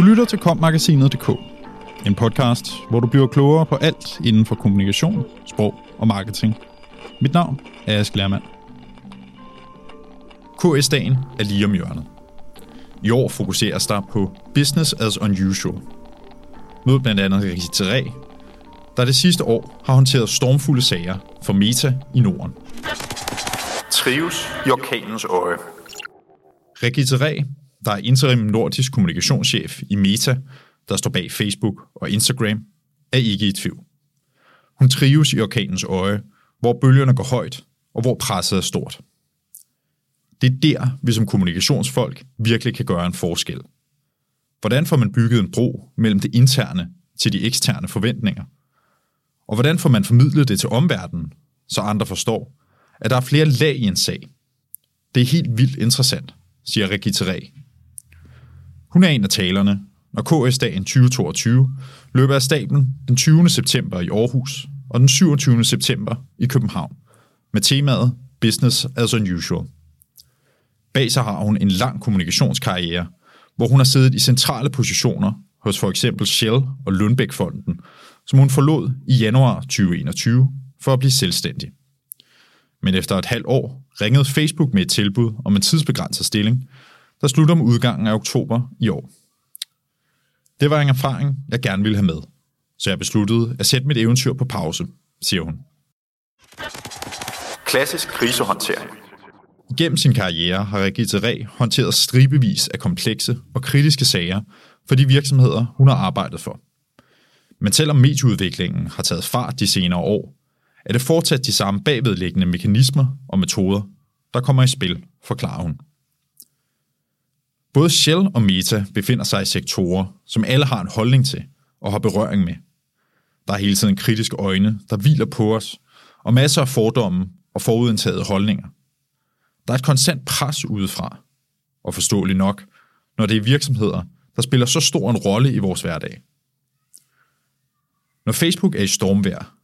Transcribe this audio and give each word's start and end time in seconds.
Du 0.00 0.04
lytter 0.04 0.24
til 0.24 0.38
kommagasinet.dk, 0.38 1.30
en 2.06 2.14
podcast, 2.14 2.72
hvor 2.90 3.00
du 3.00 3.06
bliver 3.06 3.26
klogere 3.26 3.66
på 3.66 3.76
alt 3.76 4.20
inden 4.24 4.46
for 4.46 4.54
kommunikation, 4.54 5.24
sprog 5.46 5.74
og 5.98 6.06
marketing. 6.06 6.56
Mit 7.20 7.32
navn 7.32 7.60
er 7.86 7.98
Ask 7.98 8.16
Lermand. 8.16 8.42
KS-dagen 10.58 11.16
er 11.38 11.44
lige 11.44 11.64
om 11.64 11.72
hjørnet. 11.72 12.04
I 13.02 13.10
år 13.10 13.28
fokuseres 13.28 13.86
der 13.86 14.00
på 14.12 14.36
Business 14.54 14.92
as 14.92 15.20
Unusual. 15.20 15.78
Mød 16.86 17.00
blandt 17.00 17.20
andet 17.20 17.42
Rikke 17.42 17.62
Ræ, 17.80 18.02
der 18.96 19.04
det 19.04 19.16
sidste 19.16 19.44
år 19.44 19.82
har 19.84 19.94
håndteret 19.94 20.28
stormfulde 20.28 20.82
sager 20.82 21.16
for 21.42 21.52
Meta 21.52 21.94
i 22.14 22.20
Norden. 22.20 22.52
Trives 23.90 24.48
i 24.66 24.70
orkanens 24.70 25.24
øje. 25.24 25.56
Rikke 26.82 27.02
Ræ 27.16 27.42
der 27.84 27.90
er 27.90 27.96
interim 27.96 28.38
nordisk 28.38 28.92
kommunikationschef 28.92 29.82
i 29.90 29.96
Meta, 29.96 30.36
der 30.88 30.96
står 30.96 31.10
bag 31.10 31.32
Facebook 31.32 31.74
og 31.94 32.10
Instagram, 32.10 32.60
er 33.12 33.18
ikke 33.18 33.48
i 33.48 33.52
tvivl. 33.52 33.84
Hun 34.78 34.88
trives 34.88 35.32
i 35.32 35.40
orkanens 35.40 35.84
øje, 35.84 36.22
hvor 36.60 36.78
bølgerne 36.80 37.14
går 37.14 37.24
højt, 37.24 37.64
og 37.94 38.02
hvor 38.02 38.14
presset 38.14 38.56
er 38.56 38.60
stort. 38.60 39.00
Det 40.40 40.52
er 40.52 40.58
der, 40.62 40.98
vi 41.02 41.12
som 41.12 41.26
kommunikationsfolk 41.26 42.24
virkelig 42.38 42.74
kan 42.74 42.86
gøre 42.86 43.06
en 43.06 43.12
forskel. 43.12 43.60
Hvordan 44.60 44.86
får 44.86 44.96
man 44.96 45.12
bygget 45.12 45.40
en 45.40 45.50
bro 45.50 45.88
mellem 45.96 46.20
det 46.20 46.34
interne 46.34 46.88
til 47.20 47.32
de 47.32 47.42
eksterne 47.42 47.88
forventninger? 47.88 48.44
Og 49.48 49.56
hvordan 49.56 49.78
får 49.78 49.88
man 49.88 50.04
formidlet 50.04 50.48
det 50.48 50.60
til 50.60 50.68
omverdenen, 50.68 51.32
så 51.68 51.80
andre 51.80 52.06
forstår, 52.06 52.52
at 53.00 53.10
der 53.10 53.16
er 53.16 53.20
flere 53.20 53.44
lag 53.44 53.76
i 53.76 53.84
en 53.84 53.96
sag? 53.96 54.28
Det 55.14 55.20
er 55.20 55.26
helt 55.26 55.58
vildt 55.58 55.76
interessant, 55.76 56.34
siger 56.64 56.88
Regita 56.88 57.24
hun 58.90 59.04
er 59.04 59.08
en 59.08 59.24
af 59.24 59.30
talerne, 59.30 59.80
når 60.12 60.48
KS-dagen 60.48 60.84
2022 60.84 61.70
løber 62.14 62.34
af 62.34 62.42
stablen 62.42 62.94
den 63.08 63.16
20. 63.16 63.48
september 63.48 64.00
i 64.00 64.08
Aarhus 64.08 64.66
og 64.90 65.00
den 65.00 65.08
27. 65.08 65.64
september 65.64 66.14
i 66.38 66.46
København 66.46 66.96
med 67.52 67.60
temaet 67.60 68.12
Business 68.40 68.86
as 68.96 69.14
unusual. 69.14 69.66
Bag 70.92 71.12
sig 71.12 71.22
har 71.22 71.38
hun 71.44 71.56
en 71.60 71.68
lang 71.68 72.00
kommunikationskarriere, 72.00 73.06
hvor 73.56 73.68
hun 73.68 73.80
har 73.80 73.84
siddet 73.84 74.14
i 74.14 74.18
centrale 74.18 74.70
positioner 74.70 75.32
hos 75.62 75.78
for 75.78 75.90
eksempel 75.90 76.26
Shell 76.26 76.62
og 76.86 76.92
Lundbæk-fonden, 76.92 77.80
som 78.26 78.38
hun 78.38 78.50
forlod 78.50 78.90
i 79.08 79.16
januar 79.16 79.60
2021 79.60 80.48
for 80.82 80.92
at 80.92 80.98
blive 80.98 81.10
selvstændig. 81.10 81.70
Men 82.82 82.94
efter 82.94 83.16
et 83.16 83.24
halvt 83.24 83.46
år 83.46 83.82
ringede 84.00 84.24
Facebook 84.24 84.74
med 84.74 84.82
et 84.82 84.90
tilbud 84.90 85.32
om 85.44 85.56
en 85.56 85.62
tidsbegrænset 85.62 86.26
stilling, 86.26 86.68
der 87.20 87.28
slutter 87.28 87.54
med 87.54 87.64
udgangen 87.64 88.06
af 88.06 88.14
oktober 88.14 88.60
i 88.80 88.88
år. 88.88 89.10
Det 90.60 90.70
var 90.70 90.80
en 90.80 90.88
erfaring, 90.88 91.36
jeg 91.48 91.60
gerne 91.60 91.82
ville 91.82 91.96
have 91.96 92.06
med, 92.06 92.22
så 92.78 92.90
jeg 92.90 92.98
besluttede 92.98 93.56
at 93.58 93.66
sætte 93.66 93.86
mit 93.86 93.96
eventyr 93.96 94.32
på 94.32 94.44
pause, 94.44 94.86
siger 95.22 95.42
hun. 95.42 95.58
Klassisk 97.66 98.08
krisehåndtering. 98.08 98.90
Gennem 99.78 99.96
sin 99.96 100.14
karriere 100.14 100.64
har 100.64 100.78
Regita 100.78 101.18
Ræ 101.18 101.44
håndteret 101.48 101.94
stribevis 101.94 102.68
af 102.68 102.78
komplekse 102.78 103.38
og 103.54 103.62
kritiske 103.62 104.04
sager 104.04 104.40
for 104.88 104.94
de 104.94 105.08
virksomheder, 105.08 105.74
hun 105.76 105.88
har 105.88 105.96
arbejdet 105.96 106.40
for. 106.40 106.60
Men 107.60 107.72
selvom 107.72 107.96
medieudviklingen 107.96 108.86
har 108.86 109.02
taget 109.02 109.24
fart 109.24 109.60
de 109.60 109.66
senere 109.66 110.00
år, 110.00 110.34
er 110.84 110.92
det 110.92 111.02
fortsat 111.02 111.46
de 111.46 111.52
samme 111.52 111.80
bagvedliggende 111.84 112.46
mekanismer 112.46 113.06
og 113.28 113.38
metoder, 113.38 113.82
der 114.34 114.40
kommer 114.40 114.62
i 114.62 114.66
spil, 114.66 115.04
forklarer 115.24 115.62
hun. 115.62 115.78
Både 117.72 117.90
Shell 117.90 118.28
og 118.34 118.42
Meta 118.42 118.84
befinder 118.94 119.24
sig 119.24 119.42
i 119.42 119.44
sektorer, 119.44 120.20
som 120.26 120.44
alle 120.44 120.64
har 120.64 120.80
en 120.80 120.90
holdning 120.94 121.26
til 121.26 121.44
og 121.80 121.92
har 121.92 121.98
berøring 121.98 122.44
med. 122.44 122.54
Der 123.48 123.54
er 123.54 123.58
hele 123.58 123.76
tiden 123.76 123.96
kritiske 123.96 124.36
øjne, 124.36 124.80
der 124.90 124.96
hviler 124.96 125.26
på 125.26 125.56
os, 125.56 125.80
og 126.24 126.34
masser 126.34 126.62
af 126.62 126.68
fordomme 126.68 127.28
og 127.54 127.62
forudindtagede 127.62 128.24
holdninger. 128.24 128.68
Der 129.66 129.74
er 129.74 129.78
et 129.78 129.84
konstant 129.84 130.26
pres 130.26 130.64
udefra, 130.64 131.16
og 131.84 131.94
forståeligt 131.94 132.38
nok, 132.38 132.64
når 133.18 133.26
det 133.26 133.36
er 133.36 133.40
virksomheder, 133.42 134.02
der 134.36 134.42
spiller 134.42 134.66
så 134.66 134.80
stor 134.80 135.10
en 135.10 135.16
rolle 135.16 135.52
i 135.52 135.58
vores 135.58 135.82
hverdag. 135.82 136.22
Når 138.26 138.32
Facebook 138.32 138.74
er 138.74 138.82
i 138.82 138.86
stormvejr, 138.86 139.54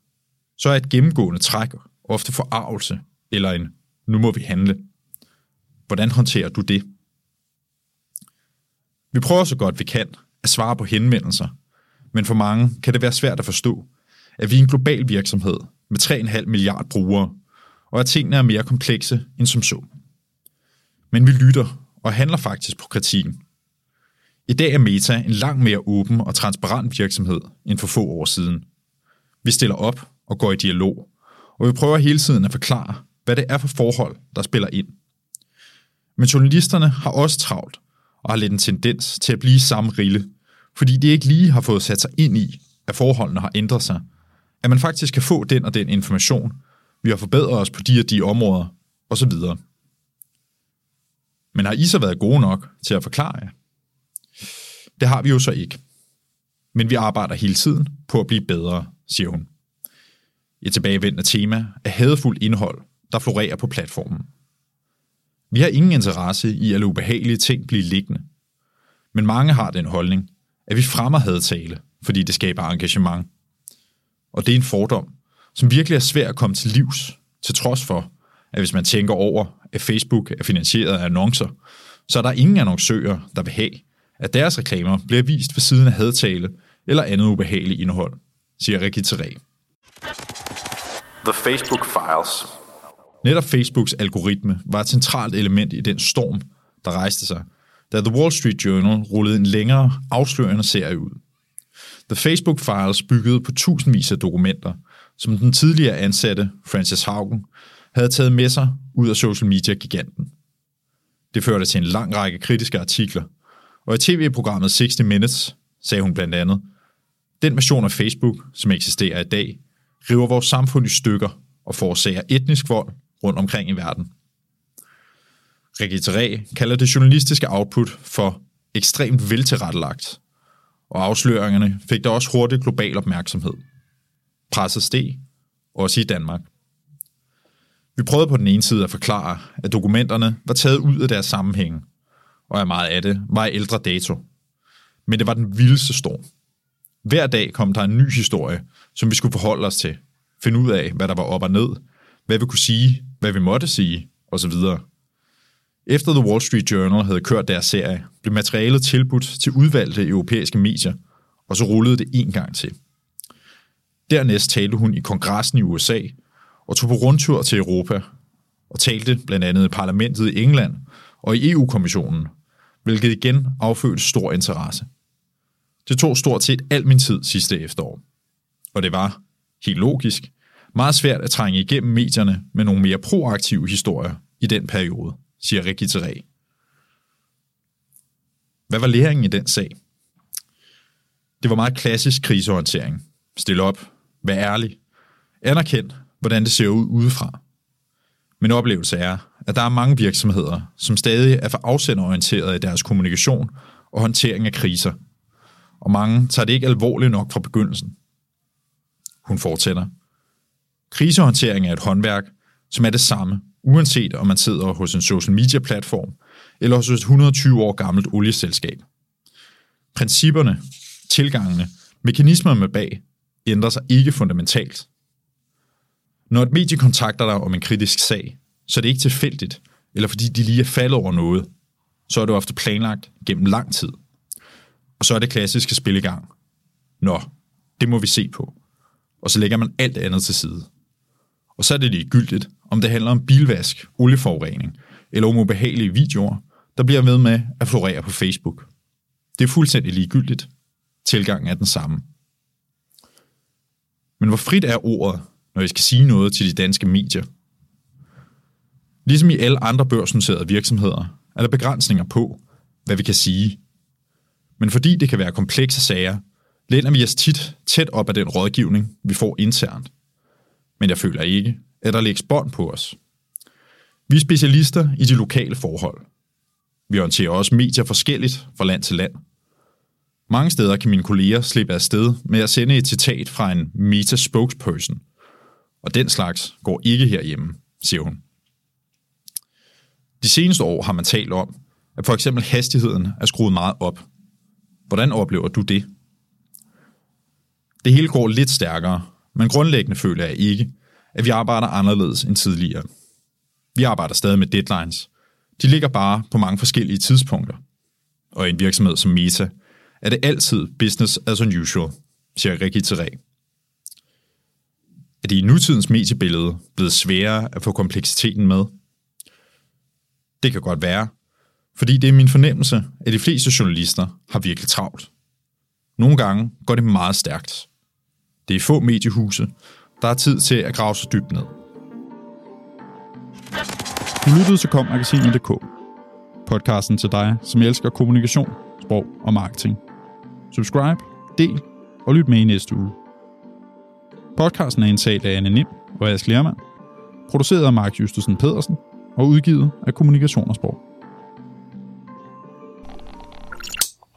så 0.59 0.69
er 0.69 0.77
et 0.77 0.89
gennemgående 0.89 1.41
træk 1.41 1.69
ofte 2.05 2.33
forarvelse 2.33 3.01
eller 3.31 3.53
en 3.53 3.69
nu 4.07 4.19
må 4.19 4.33
vi 4.33 4.41
handle. 4.41 4.79
Hvordan 5.87 6.11
håndterer 6.11 6.49
du 6.49 6.61
det? 6.61 6.96
Vi 9.17 9.21
prøver 9.21 9.45
så 9.45 9.57
godt 9.57 9.79
vi 9.79 9.85
kan 9.85 10.07
at 10.43 10.49
svare 10.51 10.77
på 10.77 10.85
henvendelser, 10.85 11.49
men 12.13 12.25
for 12.25 12.35
mange 12.35 12.71
kan 12.83 12.95
det 12.95 13.03
være 13.03 13.13
svært 13.13 13.39
at 13.39 13.45
forstå, 13.45 13.85
at 14.39 14.51
vi 14.51 14.57
er 14.57 14.61
en 14.61 14.67
global 14.67 15.09
virksomhed 15.09 15.57
med 15.91 16.01
3,5 16.01 16.47
milliard 16.47 16.89
brugere, 16.91 17.31
og 17.93 18.01
at 18.01 18.07
tingene 18.07 18.37
er 18.37 18.43
mere 18.43 18.63
komplekse 18.63 19.25
end 19.39 19.47
som 19.47 19.63
så. 19.63 19.83
Men 21.13 21.27
vi 21.27 21.33
lytter 21.33 21.87
og 22.03 22.13
handler 22.13 22.37
faktisk 22.37 22.79
på 22.79 22.87
kritikken. 22.91 23.41
I 24.49 24.53
dag 24.53 24.73
er 24.73 24.79
Meta 24.79 25.23
en 25.27 25.31
langt 25.31 25.63
mere 25.63 25.81
åben 25.87 26.21
og 26.21 26.35
transparent 26.35 26.99
virksomhed 26.99 27.41
end 27.67 27.79
for 27.79 27.87
få 27.87 28.01
år 28.01 28.25
siden. 28.25 28.65
Vi 29.45 29.51
stiller 29.51 29.77
op 29.77 30.09
og 30.27 30.39
går 30.39 30.53
i 30.53 30.57
dialog, 30.57 31.09
og 31.59 31.69
vi 31.69 31.73
prøver 31.73 31.97
hele 31.97 32.19
tiden 32.19 32.45
at 32.45 32.53
forklare, 32.53 32.95
hvad 33.25 33.37
det 33.37 33.45
er 33.49 33.59
for 33.59 33.69
forhold, 33.69 34.17
der 34.37 34.43
spiller 34.43 34.69
ind. 34.73 34.89
Men 36.19 36.27
journalisterne 36.27 36.89
har 36.89 37.11
også 37.11 37.39
travlt 37.39 37.81
og 38.27 38.33
har 38.33 38.37
lidt 38.37 38.53
en 38.53 38.59
tendens 38.59 39.19
til 39.19 39.33
at 39.33 39.39
blive 39.39 39.61
samme 39.61 39.91
rille, 39.91 40.29
fordi 40.77 40.97
de 40.97 41.09
ikke 41.09 41.27
lige 41.27 41.51
har 41.51 41.61
fået 41.61 41.83
sat 41.83 42.01
sig 42.01 42.11
ind 42.19 42.37
i, 42.37 42.61
at 42.87 42.97
forholdene 42.97 43.41
har 43.41 43.51
ændret 43.55 43.83
sig, 43.83 44.01
at 44.63 44.71
man 44.71 44.79
faktisk 44.79 45.15
kan 45.15 45.23
få 45.23 45.45
den 45.45 45.65
og 45.65 45.75
den 45.75 45.89
information, 45.89 46.53
vi 47.03 47.11
har 47.11 47.17
forbedret 47.17 47.59
os 47.59 47.71
på 47.71 47.83
de 47.83 48.01
og 48.01 48.11
de 48.11 48.23
områder, 48.23 48.75
osv. 49.11 49.33
Men 51.55 51.67
har 51.67 51.73
I 51.73 51.85
så 51.85 51.99
været 51.99 52.19
gode 52.19 52.41
nok 52.41 52.69
til 52.87 52.95
at 52.95 53.03
forklare 53.03 53.39
jer? 53.43 53.49
Det 55.01 55.09
har 55.09 55.23
vi 55.23 55.29
jo 55.29 55.39
så 55.39 55.51
ikke. 55.51 55.79
Men 56.75 56.91
vi 56.91 56.95
arbejder 56.95 57.35
hele 57.35 57.55
tiden 57.55 57.89
på 58.09 58.21
at 58.21 58.27
blive 58.27 58.47
bedre, 58.47 58.87
siger 59.09 59.29
hun. 59.29 59.49
Et 60.63 60.73
tilbagevendende 60.73 61.23
tema 61.23 61.67
er 61.85 61.91
hadefuldt 61.91 62.43
indhold, 62.43 62.79
der 63.13 63.19
florerer 63.19 63.57
på 63.57 63.67
platformen. 63.67 64.21
Vi 65.51 65.61
har 65.61 65.69
ingen 65.69 65.93
interesse 65.93 66.55
i 66.55 66.73
at 66.73 66.81
lade 66.81 66.87
ubehagelige 66.87 67.37
ting 67.37 67.67
blive 67.67 67.83
liggende. 67.83 68.21
Men 69.15 69.27
mange 69.27 69.53
har 69.53 69.71
den 69.71 69.87
holdning, 69.87 70.31
at 70.67 70.77
vi 70.77 70.83
fremmer 70.83 71.19
hadtale, 71.19 71.79
fordi 72.03 72.23
det 72.23 72.35
skaber 72.35 72.63
engagement. 72.63 73.27
Og 74.33 74.47
det 74.47 74.53
er 74.53 74.57
en 74.57 74.63
fordom, 74.63 75.09
som 75.55 75.71
virkelig 75.71 75.97
er 75.97 76.01
svær 76.01 76.29
at 76.29 76.37
komme 76.37 76.57
til 76.57 76.71
livs, 76.71 77.19
til 77.43 77.55
trods 77.55 77.85
for, 77.85 78.13
at 78.53 78.61
hvis 78.61 78.73
man 78.73 78.85
tænker 78.85 79.15
over, 79.15 79.45
at 79.73 79.81
Facebook 79.81 80.31
er 80.31 80.45
finansieret 80.45 80.99
af 80.99 81.05
annoncer, 81.05 81.49
så 82.09 82.19
er 82.19 82.23
der 82.23 82.33
ingen 82.33 82.57
annoncører, 82.57 83.19
der 83.37 83.43
vil 83.43 83.53
have, 83.53 83.71
at 84.19 84.35
deres 84.35 84.59
reklamer 84.59 84.99
bliver 85.07 85.23
vist 85.23 85.57
ved 85.57 85.61
siden 85.61 85.87
af 85.87 85.93
hadtale 85.93 86.49
eller 86.87 87.03
andet 87.03 87.25
ubehageligt 87.25 87.81
indhold, 87.81 88.13
siger 88.61 88.81
Rikke 88.81 89.03
The 91.25 91.33
Facebook 91.33 91.85
Files 91.85 92.56
Netop 93.27 93.45
Facebooks 93.45 93.93
algoritme 93.93 94.59
var 94.65 94.81
et 94.81 94.89
centralt 94.89 95.35
element 95.35 95.73
i 95.73 95.81
den 95.81 95.99
storm, 95.99 96.41
der 96.85 96.91
rejste 96.91 97.27
sig, 97.27 97.43
da 97.93 98.01
The 98.01 98.15
Wall 98.15 98.33
Street 98.33 98.65
Journal 98.65 99.03
rullede 99.03 99.37
en 99.37 99.47
længere, 99.47 99.93
afslørende 100.11 100.63
serie 100.63 100.99
ud. 100.99 101.11
The 102.09 102.17
Facebook 102.17 102.61
Files 102.61 103.03
byggede 103.03 103.41
på 103.41 103.53
tusindvis 103.53 104.13
af 104.13 104.19
dokumenter, 104.19 104.73
som 105.19 105.39
den 105.39 105.53
tidligere 105.53 105.97
ansatte 105.97 106.51
Francis 106.67 107.03
Haugen 107.05 107.45
havde 107.95 108.09
taget 108.09 108.33
med 108.33 108.49
sig 108.49 108.69
ud 108.95 109.09
af 109.09 109.17
social 109.17 109.49
media-giganten. 109.49 110.27
Det 111.35 111.45
førte 111.45 111.65
til 111.65 111.79
en 111.79 111.85
lang 111.85 112.17
række 112.17 112.39
kritiske 112.39 112.81
artikler, 112.81 113.23
og 113.87 113.95
i 113.95 113.99
tv-programmet 113.99 114.73
60 114.73 115.03
Minutes 115.03 115.57
sagde 115.83 116.03
hun 116.03 116.15
blandt 116.15 116.35
andet, 116.35 116.61
den 117.43 117.55
version 117.55 117.85
af 117.85 117.93
Facebook, 117.93 118.37
som 118.55 118.71
eksisterer 118.71 119.21
i 119.21 119.25
dag, 119.25 119.59
river 120.11 120.27
vores 120.27 120.47
samfund 120.47 120.87
i 120.87 120.89
stykker 120.89 121.41
og 121.67 121.75
forårsager 121.75 122.23
etnisk 122.29 122.69
vold, 122.69 122.93
rundt 123.25 123.39
omkring 123.39 123.71
i 123.71 123.73
verden. 123.73 124.13
Regita 125.81 126.39
kalder 126.57 126.77
det 126.77 126.95
journalistiske 126.95 127.51
output 127.51 127.89
for 127.89 128.43
ekstremt 128.75 129.31
veltilrettelagt, 129.31 130.21
og 130.91 131.05
afsløringerne 131.05 131.81
fik 131.89 132.05
da 132.05 132.09
også 132.09 132.31
hurtigt 132.33 132.63
global 132.63 132.97
opmærksomhed. 132.97 133.53
Presset 134.53 134.83
steg, 134.83 135.19
også 135.75 136.01
i 136.01 136.05
Danmark. 136.05 136.41
Vi 137.97 138.03
prøvede 138.03 138.29
på 138.29 138.37
den 138.37 138.47
ene 138.47 138.63
side 138.63 138.85
at 138.85 138.91
forklare, 138.91 139.39
at 139.65 139.73
dokumenterne 139.73 140.37
var 140.45 140.55
taget 140.55 140.79
ud 140.79 141.01
af 141.01 141.09
deres 141.09 141.27
sammenhæng, 141.27 141.85
og 142.49 142.61
at 142.61 142.67
meget 142.67 142.89
af 142.89 143.03
det 143.03 143.23
var 143.29 143.47
ældre 143.47 143.79
dato. 143.79 144.25
Men 145.07 145.19
det 145.19 145.27
var 145.27 145.35
den 145.35 145.59
vildeste 145.59 145.93
storm. 145.93 146.25
Hver 147.03 147.27
dag 147.27 147.53
kom 147.53 147.73
der 147.73 147.83
en 147.83 147.99
ny 147.99 148.11
historie, 148.11 148.65
som 148.95 149.11
vi 149.11 149.15
skulle 149.15 149.33
forholde 149.33 149.67
os 149.67 149.77
til, 149.77 149.97
finde 150.43 150.59
ud 150.59 150.71
af, 150.71 150.93
hvad 150.93 151.09
der 151.09 151.15
var 151.15 151.23
op 151.23 151.43
og 151.43 151.51
ned, 151.51 151.69
hvad 152.27 152.39
vi 152.39 152.47
kunne 152.47 152.59
sige, 152.59 153.03
hvad 153.21 153.33
vi 153.33 153.39
måtte 153.41 153.67
sige, 153.67 154.09
osv. 154.33 154.53
Efter 155.87 156.13
The 156.13 156.25
Wall 156.29 156.41
Street 156.41 156.71
Journal 156.71 157.05
havde 157.05 157.21
kørt 157.21 157.49
deres 157.49 157.67
serie, 157.67 158.05
blev 158.23 158.35
materialet 158.35 158.83
tilbudt 158.83 159.25
til 159.43 159.53
udvalgte 159.53 160.09
europæiske 160.09 160.59
medier, 160.59 160.95
og 161.49 161.57
så 161.57 161.65
rullede 161.65 161.97
det 161.97 162.07
en 162.13 162.33
gang 162.33 162.55
til. 162.55 162.75
Dernæst 164.11 164.51
talte 164.51 164.77
hun 164.77 164.95
i 164.95 165.01
kongressen 165.01 165.59
i 165.59 165.63
USA 165.63 166.01
og 166.67 166.77
tog 166.77 166.89
på 166.89 166.95
rundtur 166.95 167.43
til 167.43 167.59
Europa 167.59 168.01
og 168.71 168.79
talte 168.79 169.19
blandt 169.27 169.45
andet 169.45 169.65
i 169.65 169.69
parlamentet 169.69 170.33
i 170.33 170.43
England 170.43 170.75
og 171.23 171.37
i 171.37 171.51
EU-kommissionen, 171.51 172.27
hvilket 172.85 173.13
igen 173.13 173.47
affødte 173.61 174.03
stor 174.03 174.33
interesse. 174.33 174.85
Det 175.89 175.99
tog 175.99 176.17
stort 176.17 176.43
set 176.43 176.63
al 176.71 176.87
min 176.87 176.99
tid 176.99 177.23
sidste 177.23 177.61
efterår. 177.61 178.01
Og 178.75 178.83
det 178.83 178.93
var, 178.93 179.21
helt 179.67 179.79
logisk, 179.79 180.33
meget 180.77 180.95
svært 180.95 181.21
at 181.21 181.31
trænge 181.31 181.61
igennem 181.61 181.93
medierne 181.93 182.45
med 182.55 182.65
nogle 182.65 182.83
mere 182.83 182.99
proaktive 182.99 183.69
historier 183.69 184.15
i 184.41 184.47
den 184.47 184.67
periode, 184.67 185.15
siger 185.41 185.65
Ricky 185.65 185.83
Teré. 185.83 186.33
Hvad 188.69 188.79
var 188.79 188.87
læringen 188.87 189.25
i 189.25 189.29
den 189.29 189.47
sag? 189.47 189.71
Det 191.43 191.51
var 191.51 191.57
meget 191.57 191.77
klassisk 191.77 192.23
krisehåndtering. 192.23 193.03
Stil 193.37 193.61
op, 193.61 193.91
vær 194.23 194.39
ærlig, 194.39 194.79
anerkend, 195.43 195.91
hvordan 196.21 196.45
det 196.45 196.53
ser 196.53 196.69
ud 196.69 196.87
udefra. 196.87 197.41
Min 198.41 198.51
oplevelse 198.51 198.97
er, 198.97 199.19
at 199.47 199.57
der 199.57 199.63
er 199.63 199.69
mange 199.69 199.97
virksomheder, 199.97 200.61
som 200.77 200.97
stadig 200.97 201.39
er 201.43 201.49
for 201.49 201.61
afsenderorienteret 201.65 202.55
i 202.55 202.59
deres 202.59 202.83
kommunikation 202.83 203.51
og 203.93 204.01
håndtering 204.01 204.47
af 204.47 204.53
kriser. 204.53 204.93
Og 205.81 205.91
mange 205.91 206.29
tager 206.29 206.47
det 206.47 206.53
ikke 206.53 206.67
alvorligt 206.67 207.11
nok 207.11 207.33
fra 207.33 207.41
begyndelsen. 207.41 207.97
Hun 209.25 209.39
fortsætter. 209.39 209.87
Krisehåndtering 210.97 211.67
er 211.67 211.73
et 211.73 211.79
håndværk, 211.79 212.25
som 212.71 212.85
er 212.85 212.91
det 212.91 213.01
samme, 213.01 213.41
uanset 213.63 214.15
om 214.15 214.27
man 214.27 214.37
sidder 214.37 214.73
hos 214.73 214.95
en 214.95 215.03
social 215.03 215.35
media 215.35 215.61
platform 215.61 216.13
eller 216.61 216.77
hos 216.77 216.91
et 216.91 216.99
120 216.99 217.63
år 217.63 217.73
gammelt 217.73 218.07
olieselskab. 218.13 218.79
Principperne, 219.95 220.63
tilgangene, 221.11 221.69
mekanismerne 222.05 222.69
bag 222.69 223.03
ændrer 223.47 223.71
sig 223.71 223.83
ikke 223.89 224.13
fundamentalt. 224.13 224.89
Når 226.31 226.43
et 226.43 226.53
medie 226.53 226.77
kontakter 226.77 227.27
dig 227.27 227.35
om 227.35 227.55
en 227.55 227.61
kritisk 227.61 227.99
sag, 227.99 228.39
så 228.67 228.81
er 228.81 228.83
det 228.83 228.89
ikke 228.89 229.01
tilfældigt, 229.01 229.63
eller 229.95 230.09
fordi 230.09 230.29
de 230.29 230.43
lige 230.43 230.61
er 230.61 230.65
faldet 230.65 230.93
over 230.93 231.13
noget. 231.13 231.49
Så 232.09 232.21
er 232.21 232.27
det 232.27 232.35
ofte 232.35 232.55
planlagt 232.55 233.11
gennem 233.27 233.47
lang 233.47 233.75
tid. 233.75 233.89
Og 234.99 235.05
så 235.05 235.15
er 235.15 235.19
det 235.19 235.31
klassiske 235.31 235.75
spil 235.75 235.97
i 235.97 236.01
gang. 236.01 236.29
Nå, 237.03 237.21
det 237.81 237.89
må 237.89 237.99
vi 237.99 238.07
se 238.07 238.29
på. 238.29 238.55
Og 239.23 239.31
så 239.31 239.39
lægger 239.39 239.57
man 239.57 239.75
alt 239.79 239.99
andet 239.99 240.23
til 240.23 240.35
side. 240.35 240.76
Og 241.59 241.65
så 241.65 241.75
er 241.75 241.79
det 241.79 241.91
ligegyldigt, 241.91 242.49
om 242.71 242.81
det 242.81 242.91
handler 242.91 243.11
om 243.11 243.27
bilvask, 243.27 243.87
olieforurening 243.99 244.79
eller 245.13 245.29
om 245.29 245.37
ubehagelige 245.37 245.95
videoer, 245.95 246.37
der 246.79 246.85
bliver 246.85 247.03
ved 247.03 247.19
med 247.19 247.41
at 247.61 247.69
florere 247.69 248.03
på 248.03 248.11
Facebook. 248.11 248.69
Det 249.39 249.45
er 249.45 249.49
fuldstændig 249.49 249.93
ligegyldigt. 249.93 250.49
Tilgangen 251.07 251.49
er 251.49 251.55
den 251.55 251.67
samme. 251.67 252.01
Men 254.21 254.29
hvor 254.29 254.37
frit 254.37 254.65
er 254.65 254.87
ordet, 254.87 255.21
når 255.55 255.63
I 255.63 255.69
skal 255.69 255.83
sige 255.83 256.05
noget 256.05 256.33
til 256.33 256.49
de 256.49 256.53
danske 256.53 256.87
medier? 256.87 257.25
Ligesom 259.05 259.31
i 259.31 259.37
alle 259.37 259.65
andre 259.65 259.87
børsnoterede 259.87 260.49
virksomheder, 260.49 261.21
er 261.37 261.41
der 261.41 261.49
begrænsninger 261.49 262.05
på, 262.05 262.41
hvad 262.85 262.97
vi 262.97 263.03
kan 263.03 263.15
sige. 263.15 263.61
Men 264.61 264.71
fordi 264.71 264.97
det 264.97 265.09
kan 265.09 265.19
være 265.19 265.33
komplekse 265.33 265.81
sager, 265.81 266.19
læner 266.69 266.91
vi 266.91 267.03
os 267.03 267.15
tit 267.15 267.57
tæt 267.67 267.91
op 267.91 268.09
af 268.09 268.15
den 268.15 268.29
rådgivning, 268.29 268.97
vi 269.05 269.15
får 269.15 269.37
internt. 269.39 269.93
Men 270.81 270.91
jeg 270.91 270.99
føler 270.99 271.23
ikke, 271.23 271.59
at 271.83 271.95
der 271.95 272.01
lægges 272.01 272.23
bånd 272.23 272.51
på 272.51 272.71
os. 272.71 272.95
Vi 274.09 274.17
er 274.17 274.21
specialister 274.21 274.89
i 274.99 275.05
de 275.05 275.15
lokale 275.15 275.55
forhold. 275.55 276.07
Vi 276.89 276.99
orienterer 276.99 277.31
også 277.31 277.55
medier 277.55 277.85
forskelligt 277.85 278.47
fra 278.59 278.65
land 278.65 278.83
til 278.83 278.97
land. 278.97 279.13
Mange 280.31 280.51
steder 280.51 280.77
kan 280.77 280.91
mine 280.91 281.03
kolleger 281.03 281.41
slippe 281.41 281.75
af 281.75 281.81
sted 281.81 282.15
med 282.25 282.41
at 282.41 282.51
sende 282.51 282.77
et 282.77 282.87
citat 282.87 283.29
fra 283.29 283.53
en 283.53 283.71
meta-spokesperson. 283.75 285.01
Og 285.83 285.95
den 285.95 286.09
slags 286.09 286.57
går 286.65 286.81
ikke 286.85 287.07
herhjemme, 287.07 287.55
siger 287.83 288.03
hun. 288.03 288.23
De 290.23 290.29
seneste 290.29 290.65
år 290.65 290.83
har 290.83 290.93
man 290.93 291.05
talt 291.05 291.33
om, 291.33 291.57
at 291.99 292.07
for 292.07 292.15
eksempel 292.15 292.45
hastigheden 292.45 293.09
er 293.21 293.27
skruet 293.27 293.53
meget 293.53 293.75
op. 293.81 294.01
Hvordan 294.87 295.13
oplever 295.13 295.49
du 295.49 295.61
det? 295.61 295.87
Det 297.85 297.95
hele 297.95 298.09
går 298.09 298.29
lidt 298.29 298.51
stærkere, 298.51 299.07
men 299.37 299.49
grundlæggende 299.49 299.97
føler 299.97 300.25
jeg 300.25 300.37
ikke, 300.39 300.71
at 301.15 301.25
vi 301.25 301.31
arbejder 301.31 301.67
anderledes 301.67 302.25
end 302.25 302.37
tidligere. 302.37 302.83
Vi 303.77 303.83
arbejder 303.83 304.15
stadig 304.15 304.39
med 304.39 304.47
deadlines. 304.47 305.11
De 305.63 305.67
ligger 305.67 305.89
bare 305.89 306.23
på 306.31 306.39
mange 306.39 306.59
forskellige 306.59 306.99
tidspunkter. 306.99 307.55
Og 308.33 308.47
i 308.47 308.51
en 308.51 308.59
virksomhed 308.59 308.97
som 308.97 309.11
Meta 309.11 309.49
er 310.03 310.11
det 310.11 310.19
altid 310.23 310.67
business 310.79 311.19
as 311.27 311.41
unusual, 311.41 311.93
siger 312.37 312.61
Ricky 312.61 312.83
Teré. 312.87 313.09
Er 315.25 315.29
det 315.29 315.37
i 315.37 315.43
nutidens 315.43 315.91
mediebillede 315.91 316.59
blevet 316.77 316.93
sværere 316.93 317.49
at 317.53 317.63
få 317.63 317.73
kompleksiteten 317.73 318.47
med? 318.47 318.65
Det 320.43 320.53
kan 320.53 320.61
godt 320.61 320.83
være, 320.83 321.09
fordi 321.77 321.97
det 321.97 322.09
er 322.09 322.13
min 322.13 322.29
fornemmelse, 322.29 322.85
at 323.07 323.13
de 323.13 323.19
fleste 323.19 323.51
journalister 323.59 324.21
har 324.31 324.39
virkelig 324.39 324.69
travlt. 324.69 325.11
Nogle 325.99 326.17
gange 326.17 326.51
går 326.67 326.75
det 326.75 326.85
meget 326.85 327.17
stærkt. 327.17 327.69
Det 328.49 328.57
er 328.57 328.61
få 328.61 328.81
mediehuse, 328.81 329.47
der 330.03 330.09
er 330.09 330.15
tid 330.15 330.39
til 330.41 330.55
at 330.55 330.75
grave 330.75 330.95
sig 330.95 331.13
dybt 331.13 331.33
ned. 331.33 331.43
Du 334.27 334.31
lyttede 334.39 334.57
til 334.57 334.69
kommagasinet.dk. 334.71 335.51
Podcasten 336.47 336.99
til 336.99 337.13
dig, 337.13 337.37
som 337.43 337.63
elsker 337.63 337.91
kommunikation, 337.91 338.51
sprog 338.83 339.05
og 339.25 339.33
marketing. 339.33 339.77
Subscribe, 340.55 340.97
del 341.39 341.61
og 342.07 342.15
lyt 342.15 342.29
med 342.29 342.39
i 342.39 342.45
næste 342.45 342.77
uge. 342.77 342.91
Podcasten 344.37 344.83
er 344.83 344.87
indtalt 344.87 345.25
af 345.25 345.37
Anne 345.37 345.51
Nim 345.51 345.67
og 346.01 346.11
Ask 346.11 346.27
Lermand, 346.27 346.57
produceret 347.31 347.65
af 347.65 347.73
Mark 347.73 348.01
Justesen 348.01 348.37
Pedersen 348.37 348.77
og 349.17 349.27
udgivet 349.29 349.71
af 349.87 349.95
Kommunikation 349.95 350.49
og 350.49 350.55
Sprog. 350.55 350.83